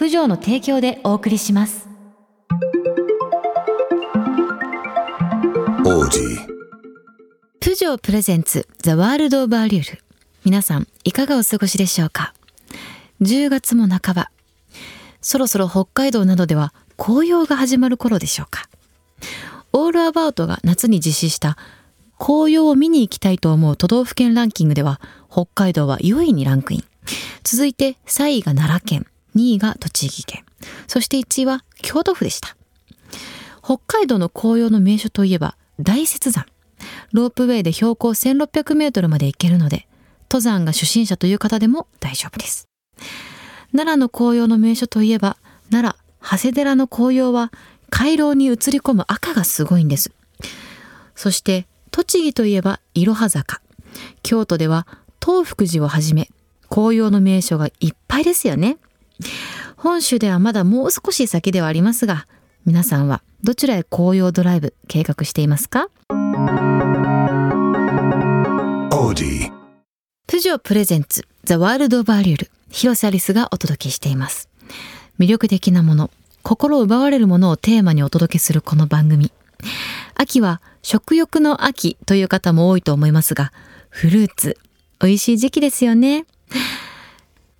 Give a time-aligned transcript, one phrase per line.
[0.00, 1.86] プジョーの提供でお送りします。
[5.84, 6.38] Audi.
[7.60, 10.02] プジョープレゼンツザワールドオブアリュール。
[10.46, 12.32] 皆さんいかがお過ごしでしょうか
[13.20, 14.30] ？10月も半ば。
[15.20, 18.70] そろそろ北海道などでは紅葉が始まる頃でしょうか？
[19.74, 21.58] オールアバウトが夏に実施した
[22.18, 24.98] 紅葉を見に行きたいと思う都道府県ランキングでは
[25.30, 26.84] 北海道は4位にランクイン。
[27.44, 30.44] 続いて3位が奈良県2位が栃木県
[30.86, 32.56] そして1位は京都府でした
[33.62, 36.46] 北海道の紅葉の名所といえば大雪山
[37.12, 39.86] ロープウェイで標高1600メートルまで行けるので、
[40.30, 42.68] 登山が初心者という方でも大丈夫です。
[43.72, 45.36] 奈良の紅葉の名所といえば、
[45.70, 47.52] 奈良、長谷寺の紅葉は、
[47.90, 50.12] 回廊に映り込む赤がすごいんです。
[51.16, 53.60] そして、栃木といえば、いろは坂。
[54.22, 54.86] 京都では、
[55.24, 56.28] 東福寺をはじめ、
[56.68, 58.78] 紅葉の名所がいっぱいですよね。
[59.76, 62.26] 本州ではまだもう少し先ではありますが、
[62.66, 65.88] 皆さんはどちらへ紅葉ドライブ計画していますか？
[70.26, 74.48] プジョープレゼンツザワールドオブアリュール広瀬アリスがお届けしています。
[75.18, 76.10] 魅力的なもの
[76.42, 79.32] 心を奪われるものをテーマにお届けするこの番組。
[80.14, 83.52] 秋は食欲の秋という方も多いと思いますが
[83.88, 84.56] フルーツ
[85.00, 86.26] 美味しい時期ですよね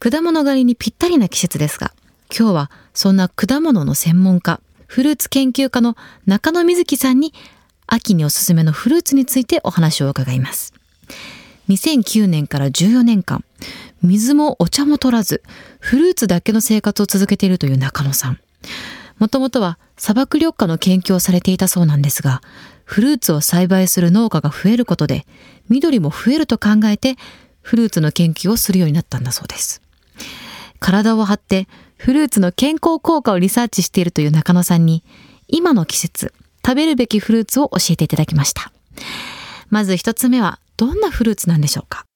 [0.03, 1.93] 果物狩りにぴったりな季節ですが
[2.35, 5.95] 今日はそんな果物の専門家フルーツ研究家の
[6.25, 7.35] 中野瑞希さんに
[7.87, 10.73] 秋におすすめのフルーツについてお話を伺います。
[11.69, 13.45] 2009年から14年間
[14.03, 15.43] 水もお茶も取らず
[15.81, 18.39] フルーツだけの生活を続けているという中野さん。
[19.19, 22.41] もともとは砂漠緑化の研究をされていたそうなんですが
[22.85, 25.27] フルーツを栽培する農家が増えることで
[25.69, 27.17] 緑も増えると考えて
[27.61, 29.83] フルーツの研究をするようになったんだそうです。
[30.81, 35.05] 体を張ってフルーツの健康効果をリサーチしているという中野さんに
[35.47, 36.35] 今の季節
[36.67, 38.73] 食べるべきフルーツを教えていただきました
[39.69, 42.07] まず一つ目はどんなフルーツなんでしょうか？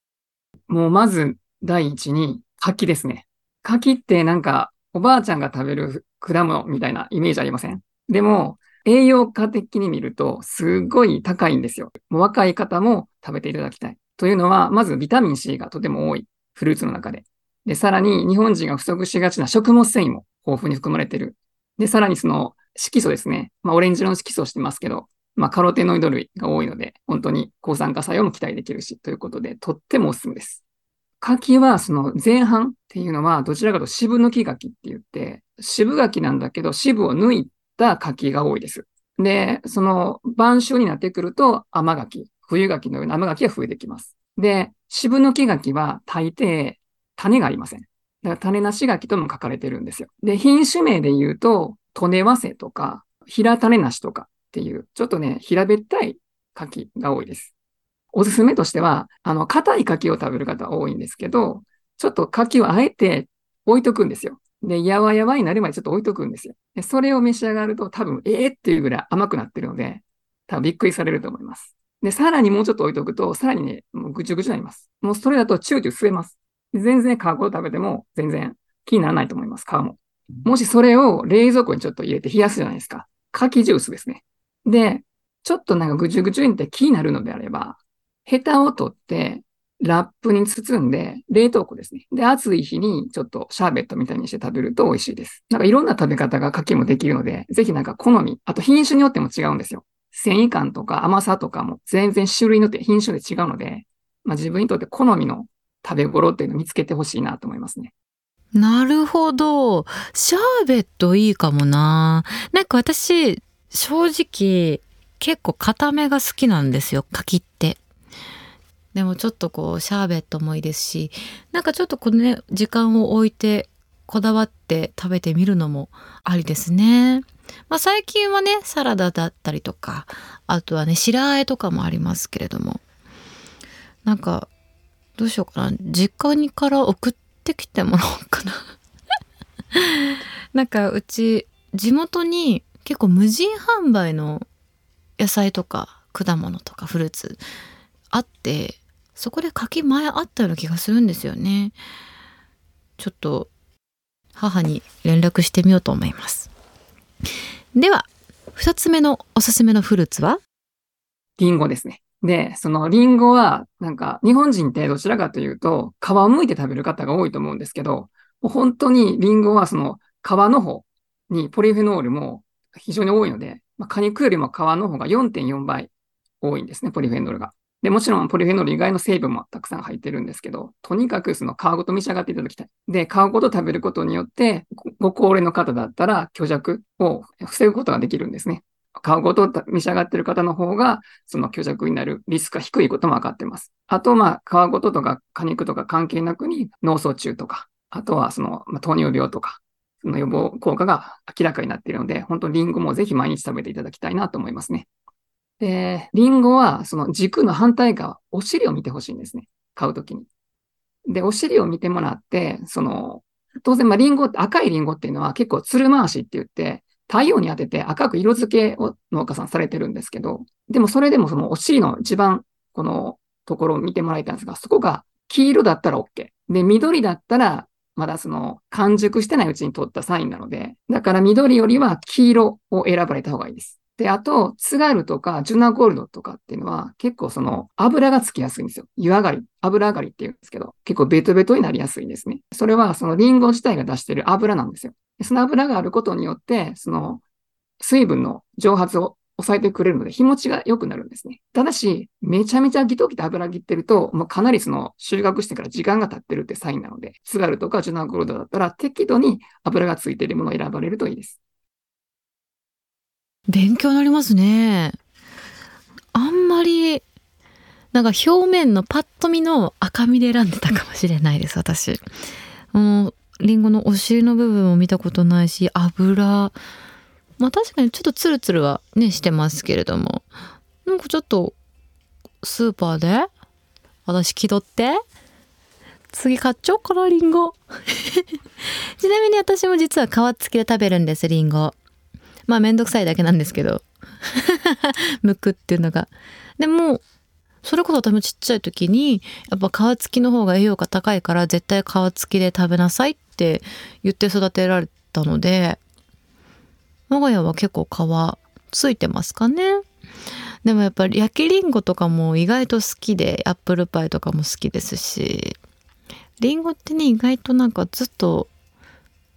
[0.66, 3.26] もうまず第一に柿ですね。
[3.62, 7.80] 柿ってなんかおばあちゃんが食べる果物みたいなイメージありません？
[8.08, 11.92] でも栄養価的に見るとすごい高いんですよ。
[12.10, 13.96] もう若い方も食べていただきたい。
[14.16, 17.24] というのは、まずビタミン C がとても多いフルーツの中で。
[17.66, 21.36] で、さらに日本人が不足しがちな食物繊維も豊富に含まれている。
[21.78, 23.52] で、さらにその色素ですね。
[23.62, 30.64] まあオレンジ色の色素をしてますけど、まあ、カロテノイド類が多いので、本当に抗酸化作用も期待できるし、ということで、とってもおすすめです。
[31.18, 38.86] 柿は、その前半っていうのは、どちらかというと渋抜き柿って言って、渋柿なんだけど、渋を抜いた柿が多いです。
[39.18, 44.16] で、その晩秋になってくると、甘柿、冬柿のような甘柿が増えてきます。
[44.36, 46.74] で、渋抜き柿は大抵
[47.24, 47.80] 種がありません。
[47.80, 47.88] だか
[48.22, 50.08] ら種なし柿とも書かれてるんですよ。
[50.22, 56.18] で、品種名で言うと、利根早生とか、平種なしとか、っていう、ちょっとね、平べったい
[56.52, 57.54] 柿が多いです。
[58.12, 61.62] おすすめとしては、あの、硬い柿を食べる方多いんですけど、
[61.96, 63.28] ちょっと柿をあえて
[63.64, 64.38] 置いとくんですよ。
[64.62, 66.54] で、やわやわになるまでちょっと置いとくんですよ。
[66.74, 70.02] で、それを召し上がると多分、ええー、っていうぐらい甘くなってるので、
[70.46, 71.74] 多分びっくりされると思います。
[72.02, 74.90] で、さらにもうちょっと置いとくと、さらにね、ぐちゅぐちゅになります。
[75.00, 76.38] もうそれだとチューチュー吸えます。
[76.74, 78.54] 全然皮を食べても全然
[78.84, 79.98] 気にならないと思います、皮も。
[80.44, 83.06] もしそれを冷蔵庫にちょっと入れて冷やすじゃないですか。
[83.32, 84.24] 柿ジュースですね。
[84.66, 85.02] で、
[85.42, 87.76] ちょっとなんかぐちゅぐちゅにって気になるのであれば、
[88.24, 89.42] ヘタを取って、
[89.80, 92.06] ラップに包んで、冷凍庫ですね。
[92.10, 95.44] で、暑い日にちょっとシャーベットみたいにして食べると美味しいです。
[95.50, 99.84] なんかいろんな食べ方が柿もできるので、ぜひなんか好み、あと品種によっても違うんですよ。
[100.10, 103.84] 繊維感とか甘さとかも全然種類によって品種で違うので、
[104.24, 105.44] まあ自分にとって好みの
[105.86, 107.92] 食べ頃っていうのを見つけてほしいなと思いますね。
[108.52, 109.84] なるほど。
[110.14, 112.24] シャーベットいいかもな。
[112.52, 114.80] なんか私、正直、
[115.18, 117.76] 結構固めが好きなんですよ、柿って。
[118.94, 121.10] でもちょっとこう、シャーベットもいいですし、
[121.50, 123.68] なんかちょっとこのね、時間を置いて、
[124.06, 125.88] こだわって食べてみるのも
[126.22, 127.22] ありですね。
[127.68, 130.06] まあ最近はね、サラダだったりとか、
[130.46, 132.80] あとはね、白あえとかもありますけれども、
[134.04, 134.48] なんか、
[135.16, 135.76] どうしようかな。
[135.80, 137.14] 実家にから送っ
[137.44, 138.52] てきてもらおうかな。
[140.52, 144.46] なんかうち、地元に結構無人販売の
[145.18, 147.38] 野菜とか果物とかフルーツ
[148.10, 148.76] あって
[149.14, 151.72] そこで柿前あったような気がするんですよね
[152.96, 153.48] ちょっと
[154.32, 156.50] 母に連絡してみようと思います
[157.74, 158.04] では
[158.56, 160.38] 2つ目のおすすめのフルーツは？
[161.38, 162.03] リンゴですね。
[162.24, 168.08] で、そのリンゴは、なんか、日本人ってどちらかというと、皮を剥いて食べる方が多いと思うんですけど、
[168.40, 170.84] もう本当にリンゴはその皮の方
[171.28, 172.42] にポリフェノールも
[172.78, 175.90] 非常に多いので、まあ、果肉よりも皮の方が4.4倍
[176.40, 177.52] 多いんですね、ポリフェノールが。
[177.82, 182.68] で、もちろんポリフェノール以外の成分もたくさん入ってるんですけど、とにかくその皮ごと召し上がっていただきたい。
[182.88, 184.66] で、皮ごと食べることによって、
[184.98, 188.62] ご高齢の方だったら虚弱を防ぐことができるんですね。
[189.04, 193.72] 皮ごと召し上がってる方の方が、その虚弱になるリスクが低いことも分かってます。
[193.86, 199.58] あと、まあ、皮ごととか果肉とか関係なくに脳卒中とか、あとはその、まあ、糖尿病とか、
[200.00, 204.88] その予防効果が明らかになっているので、本当リンゴもぜひ毎日食べていただきたいなと思いますね。
[205.58, 209.48] で、リンゴはその軸の反対側、お尻を見てほしいんですね。
[209.74, 210.24] 買うときに。
[211.08, 213.22] で、お尻を見てもらって、その、
[213.62, 222.42] 当然、まあ、リンゴって、赤いリンゴっていうのは結構つる回しって言って、太陽に当てて赤く色付けを農家さんされてるんですけど、でもそれでもそのお尻の一番
[222.72, 226.28] このところを見てもらいたいんですが、そこが黄色だったら OK。
[226.48, 227.66] で、緑だったら
[227.96, 233.80] まだその完熟してないうちに取ったサインなので、だから緑よりは黄色を選ばれた方がいいです。
[233.96, 238.86] で、あと、津軽とかジュナゴールドとかっていうのは結構その油がつきやすいんですよ。
[238.96, 242.40] 湯上がり、油上がりって言うんですけど、結構ベトベトになりやすいんですね。
[242.52, 244.94] それはそのリンゴ自体が出している油なんですよ。
[245.22, 247.20] その油があることによって、その
[247.80, 251.40] 水分の蒸発を抑えてくれるので、日持ちが良くなるんですね。
[251.52, 261.40] ただし、めちゃめちゃギトギト油切ってると、もうかなりその収穫してから時間が経ってるってサインなので、津軽とかジュナゴールドだったら適度に油がついているものを選ばれるといいです。
[263.48, 264.92] 勉強になりますね。
[266.12, 267.02] あんまり、
[267.92, 272.00] なんか表面のパッと見の赤みで選んでたかもしれないです、私。
[272.72, 276.52] もう、リンゴのお尻の部分を見たことないし、油、
[277.38, 280.22] まあ確かにちょっとツルツルはねしてますけれども
[280.86, 281.52] なんかちょっと
[282.42, 283.26] スーパーで
[284.06, 284.98] 私気取って
[286.12, 287.54] 次買っちゃおうかなリンゴ
[288.98, 291.74] ちなみに私も実は皮付きで食べるんですリンゴ
[292.46, 293.82] まあめんどくさいだけなんですけど。
[295.24, 296.08] 剥くっていうのが。
[296.58, 297.00] でも
[297.62, 303.62] それこそ私もちっちゃい時にやっぱ皮付きの方が栄養価高いから絶対皮付きで食べなさいって
[304.02, 305.78] 言って育てられたので
[307.08, 308.38] 我が家は結構皮
[308.70, 309.62] ついてますかね。
[310.64, 315.56] でもやっぱり焼きりんごとかも意外と好きでアップルパイとかも好きですし。
[316.40, 318.48] りんごってね意外となんかずっと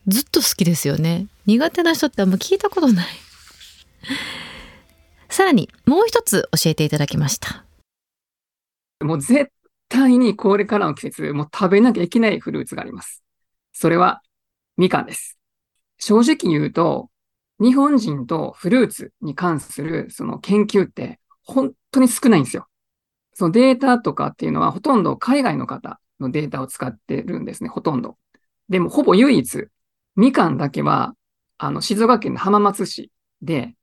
[0.07, 1.27] ずっと好きですよね。
[1.47, 3.07] 苦手な人ってあんま聞いたことない
[5.29, 7.65] さらにもう一つ教えていただきました
[9.03, 9.51] もう絶
[9.89, 13.23] 対にこれからの季節もう食べなきゃいけないフルーツがあります
[13.73, 14.21] それは
[14.77, 15.39] みかんです
[15.97, 17.09] 正直言うと
[17.59, 22.67] 日本人とフルーツに関するその研究って本当に少ないんですよ。
[23.33, 28.17] そのデータとかっていうのはほとんど海外の方のデータを使ってるんですね、ほとんど。
[28.69, 29.67] でもほぼ唯一、
[30.15, 31.15] みかんだけは、
[31.57, 33.11] あの、静岡県の浜松市
[33.41, 33.75] で、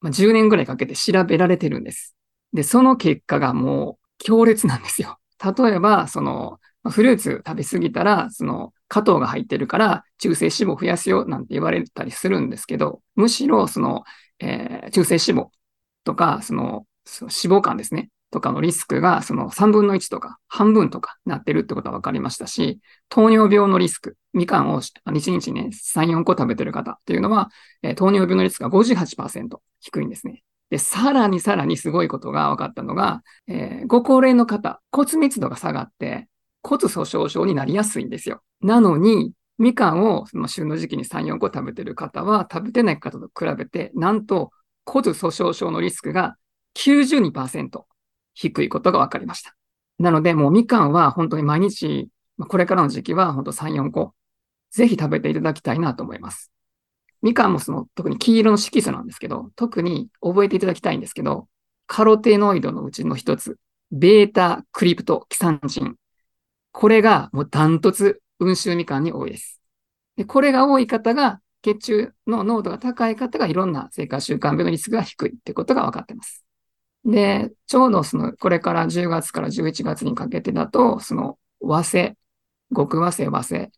[0.00, 2.16] まあ、10年ぐらいかけて調べられてるんです。
[2.52, 5.18] で、その結果がもう強烈なんですよ。
[5.42, 14.02] 例えば、その、フルーツ食べ過ぎたら、その、加糖が入ってるから中性脂肪増やすよなんて言われたりするんですけど、むしろその、
[14.40, 15.48] えー、中性脂肪
[16.04, 18.10] とか、その、その脂肪肝ですね。
[18.30, 24.94] とかのリスクがその3分の1とか半分とかなってるってことは分かりましたし、糖尿病のリスク、みかんを1
[25.30, 27.50] 日ね、3、4個食べてる方っていうのは、
[27.82, 30.42] えー、糖尿病のリスクが58%低いんですね。
[30.70, 36.28] で、さらにさらにすごいことが分かったのが、えー、ご高齢の方、骨密度が下がって、
[36.62, 38.42] 骨粗鬆症になりやすいんですよ。
[38.60, 44.52] なのに、みかんをその旬の時期に3、4個食べてる方は、食べてない方と比べて、なんと
[44.86, 46.36] 骨粗鬆症のリスクが
[46.76, 47.84] 92%
[48.48, 49.54] 低いことが分かりました。
[49.98, 52.08] なので、もうみかんは本当に毎日、
[52.48, 54.14] これからの時期は本当3、4個
[54.70, 56.50] ぜひ食べていただきたいなと思います。
[57.20, 61.48] みかんもその特に黄色の色素なんですけど、特に覚えていただきたいんですけど、
[61.86, 63.58] カロテノイドのうちの一つ、
[63.90, 65.96] ベータクリプトキサンチン。
[66.72, 69.60] これがもうダントツ温州みかんに多いです。
[70.16, 76.42] で、これが多い方が、血中の濃度が高い方がいろんな生活習慣病のリスクが低いってことが分かってます。
[77.04, 82.16] で、ちょうどその、これから10月から11月にかけてだと、その和製、
[82.74, 83.70] 極和製和製。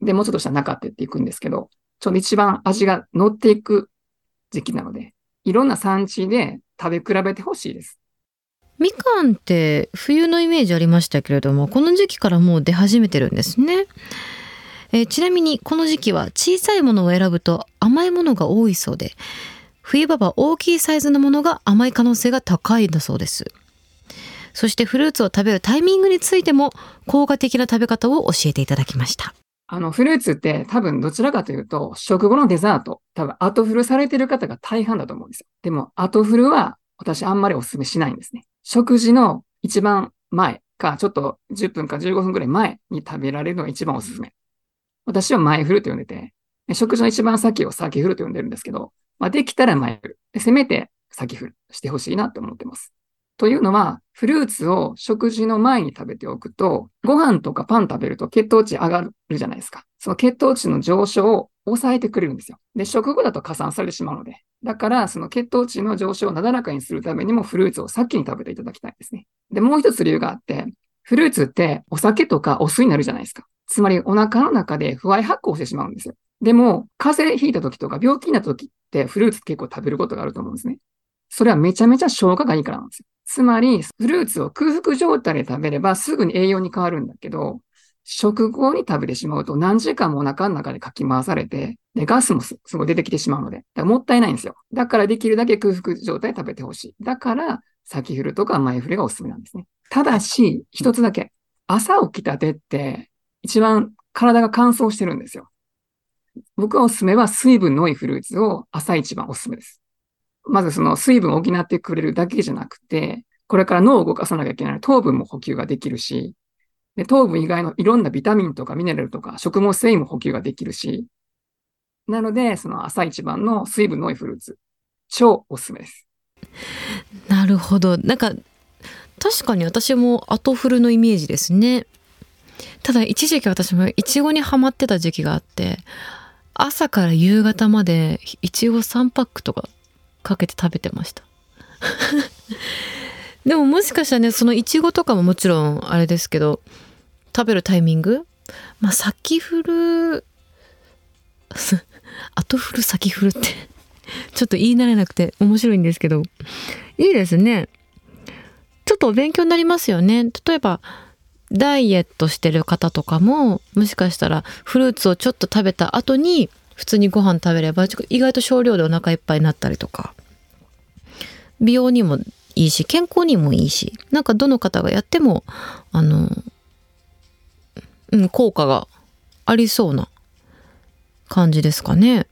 [0.00, 3.90] で、もうちょっとしたら中ってっていくんですけど、ちょうど一番味が乗っていく
[4.50, 7.98] 時期なので、いろんな産地で食べ比べてほしいです。
[8.78, 13.86] みかんって冬のイメージありましたけれどもこの時期からもう出始めてるんですね、
[14.92, 19.12] えちなみにこの時期は小さいものを選ぶと甘いものが多いそうで
[19.84, 23.44] 冬場は大きいサイズのものが甘い可能性が高いんだそうです
[24.54, 26.72] そしてフルーツを食べるタイミングについても
[27.06, 29.34] 効果的な食べ方を教えていただきました
[29.66, 35.46] あの、フルーツって多分どちらかというと、食後のデザート、多分後フルされてる方が大半だと思うんですよ。
[35.62, 38.44] でも、後フルは私あんまりお勧めしないんですね。
[38.62, 44.32] 食事の一番前か、ちょっと10分か15分ぐらい前に食べられるのが一番おすすめ。
[45.06, 46.34] 私は前フルと呼んでて、
[46.72, 50.18] 食事の一番先を先フルと呼んでるんですけど、まあ、できたら前フル。
[50.32, 52.92] でせめて先フルしてほしいなと思ってます。
[53.36, 59.84] というのは、フルーツを食事の前に食べておくと、ご飯とかパン食べると血糖値上がるじゃないですか。
[59.98, 62.58] その血糖値の上昇を抑えてくれるんですよ。
[62.76, 64.42] で、食後だと加算されてしまうので。
[64.62, 69.26] だから、その血糖値の上昇をなだらかにするためにもフルーツを先に食べていただきたいですね。
[69.50, 70.66] で、もう一つ理由があって、
[71.02, 73.46] フルーツってお酒とかお酢になるじゃないですか。
[73.66, 76.14] つまりお腹の中で不愛発酵してしまうんですよ。
[76.40, 80.78] でも、風邪ひいた時とか病気になった時ってフルーツ結構食べることがあると思うんですね。
[81.28, 83.06] それはめちゃめちゃ消化がいいからなんですよ。
[83.24, 87.60] つまり、フルーツを空腹状態で食べればすぐに栄養に変わるんだけど、
[88.04, 94.54] 食後に食べてしまうと何時間もお腹の中でかき回されて、で、ガスもすごい出てきてしまうので、もったいないんですよ。
[94.72, 96.94] だからできるだけ空腹状態で食べてほしい。
[97.02, 99.66] だから、先フルとか前フルがおすすめなんですね。
[99.90, 101.32] ただし、一つだけ。
[101.66, 103.10] 朝起きたてって、
[103.42, 105.48] 一番体が乾燥してるんですよ。
[106.56, 109.80] 僕はおすすめは水分の多いフルーツを朝一番おすすめです。
[110.46, 116.34] まずその水分を補ってくれるだけじゃなくて、これから脳を動かさなきゃいけない糖分も補給ができるし、
[116.96, 121.06] で糖分以外のいろんなビタミンとかミネラルとか食物繊維も補給ができるし、
[122.06, 124.58] なので、その朝一番の水分の多いフルーツ、
[125.08, 126.06] 超おすすめです。
[127.28, 128.32] なるほどなんか
[129.18, 131.86] 確かに私も後フルのイメージですね
[132.82, 135.78] ただ一時期私もイチゴにハマってた時期があって
[136.54, 139.68] 朝から夕方までイチゴ3パックとか
[140.22, 141.22] かけて食べてました。
[143.44, 146.60] でももしかしたらねそのイチゴとかももちろんあれですけど
[147.36, 148.26] 食べるタイミング？
[148.80, 150.24] まあ先フル
[152.34, 153.68] 後フル先フルって
[154.34, 156.22] ちょっと言い慣れなくて面白いんですけど。
[156.98, 157.68] いいですね。
[158.84, 160.24] ちょっとお勉強になりますよね。
[160.46, 160.80] 例えば
[161.54, 170.14] ダイエットしてる方とかももしかしたらフルーツをちょっと食べた後に普通にご飯食べれば意外と少量でお腹いっぱいになったりとか
[171.60, 172.18] 美容にも
[172.56, 175.44] いいし健康にもいいしなんかどの方がやっても
[175.92, 176.28] あの
[178.10, 178.88] うん効果が
[179.46, 180.08] ありそうな
[181.28, 182.26] 感じですかね。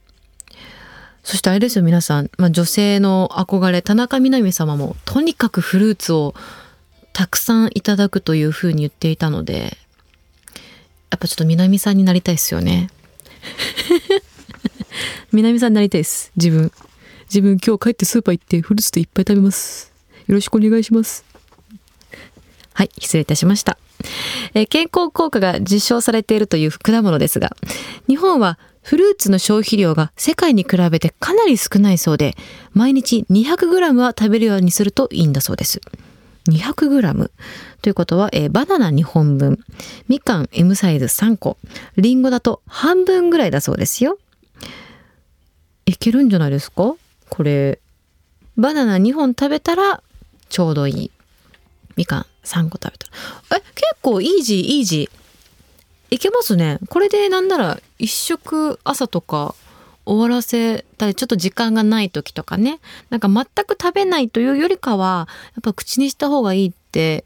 [1.23, 6.35] そしてあれですよ皆さん、まあ、女性の憧れ田中みな実様もとにかくフルーツを
[7.13, 9.77] たくさんいただくというふうに言っていたので
[11.11, 12.89] やっぱちょっと南さんになりたいですよね。
[15.31, 16.71] 南さんになりたいです自分。
[17.25, 19.91] 自分今日帰ってスーパー行ってフルーツでいっぱい食べます。
[20.25, 21.23] よろしくお願いします。
[22.73, 23.77] はい失礼いたしました。
[24.55, 27.55] えー健康効果が実証されているという果物ですが
[28.07, 32.35] 日本はフルーツの消費量が世界に比べてかなり少ないそうで
[32.73, 35.79] 毎日 200g は食べるようにするといいんだそうです。
[36.49, 37.31] 200g
[37.81, 39.59] ということは、えーバナナ2本分。
[40.07, 41.57] みかん M サイズ3個。
[41.97, 44.17] りんごだと半分ぐらいだそうですよ。
[45.85, 46.95] いけるんじゃないですか？
[47.29, 47.79] これ。
[48.57, 50.03] バナナ2本食べたら
[50.49, 51.11] ちょうどいい。
[51.95, 53.07] みかん3個食べた
[53.51, 53.57] ら。
[53.57, 56.15] え結構イージーイージー。
[56.15, 56.79] いけますね。
[56.89, 59.55] これでなんなら一食朝とか
[60.05, 62.79] 終わらせたりちょっと時間がない時とかね。
[63.09, 67.25] なんか全く食べないというよりかはやっぱ口にした方がいいって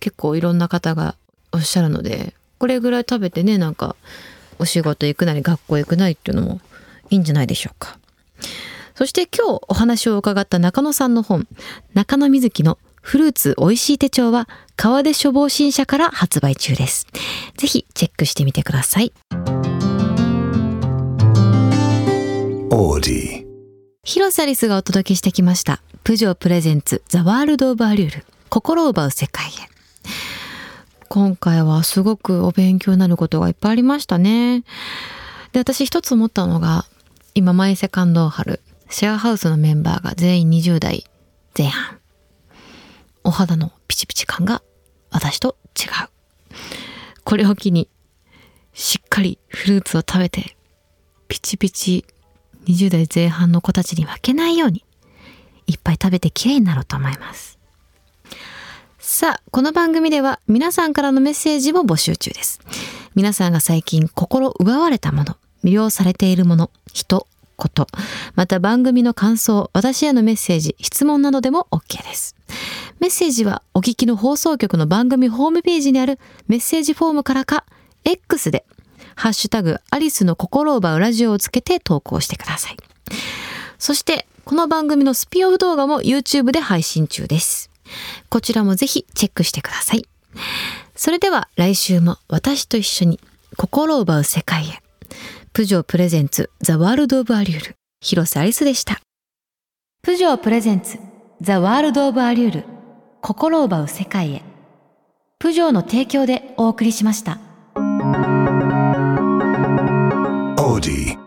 [0.00, 1.16] 結構いろんな方が
[1.52, 3.96] おっしゃるのでこれぐらい食べてねなんか
[4.58, 6.60] お仕事行くなり学校行くなりっていうのも
[7.10, 7.98] いいんじゃないでしょうか。
[8.94, 11.48] そして今日お話を伺った中野さんの本
[11.94, 17.06] 中野瑞希のフルーツ美味しい手帳は川出処方新社から発売中です。
[17.56, 19.12] ぜひチェックしてみてください。
[22.70, 23.46] Audi.
[24.04, 25.82] 広瀬アリスがお届けしてきました。
[26.02, 29.50] プジョープレゼンツザワールドオブアリュール心を奪う世界へ。
[31.08, 34.64] 今回はすごくお勉強になることがいっぱいありましたね。
[35.52, 36.86] で、私一つ思ったのが、
[37.34, 41.04] 今マイセカンドを張るシェアハウスのメンバーが全員20代
[41.56, 41.98] 前半。
[43.24, 44.62] お肌のピチピチ感が
[45.10, 46.08] 私と違う。
[47.24, 47.88] これを機に
[48.72, 50.56] しっかりフルーツを食べて
[51.28, 52.04] ピチピチ
[52.66, 54.84] 20代前半の子たちに負けないように
[55.66, 57.58] いっぱい食べてきれいになろうと思います。
[58.98, 62.60] さあ、この番組では皆さんからのメッセージも募集中です。
[63.14, 67.86] 皆さんが最近心奪われたもの、魅了されているもの、人、こと、
[68.34, 72.34] また番組の感想、私へのメッセージ、質問などでも OK です。
[72.98, 76.18] メッセージはお聞きの放送局の番組ホームページにある
[76.48, 77.64] メッセージフォームからか、
[78.04, 78.64] X で、
[79.16, 82.76] ハッシュタグ、アリスの心を奪うラジオをつけて投稿してください。
[83.78, 87.70] そして、この番組のスピンオフ動画も YouTube で配信中です。
[88.28, 90.06] こちらもぜひチェックしてください。
[90.94, 93.20] それでは来週も私と一緒に
[93.56, 94.82] 心を奪う世界へ。
[95.52, 99.00] プジョープレゼンツザワールドオブアリュール広瀬アリスでした。
[100.02, 100.98] プジョープレゼンツ
[101.40, 102.64] ザワールドオブアリュール
[103.22, 104.42] 心を奪う世界へ。
[105.38, 107.38] プジョーの提供でお送りしました。
[110.64, 111.23] Rudi.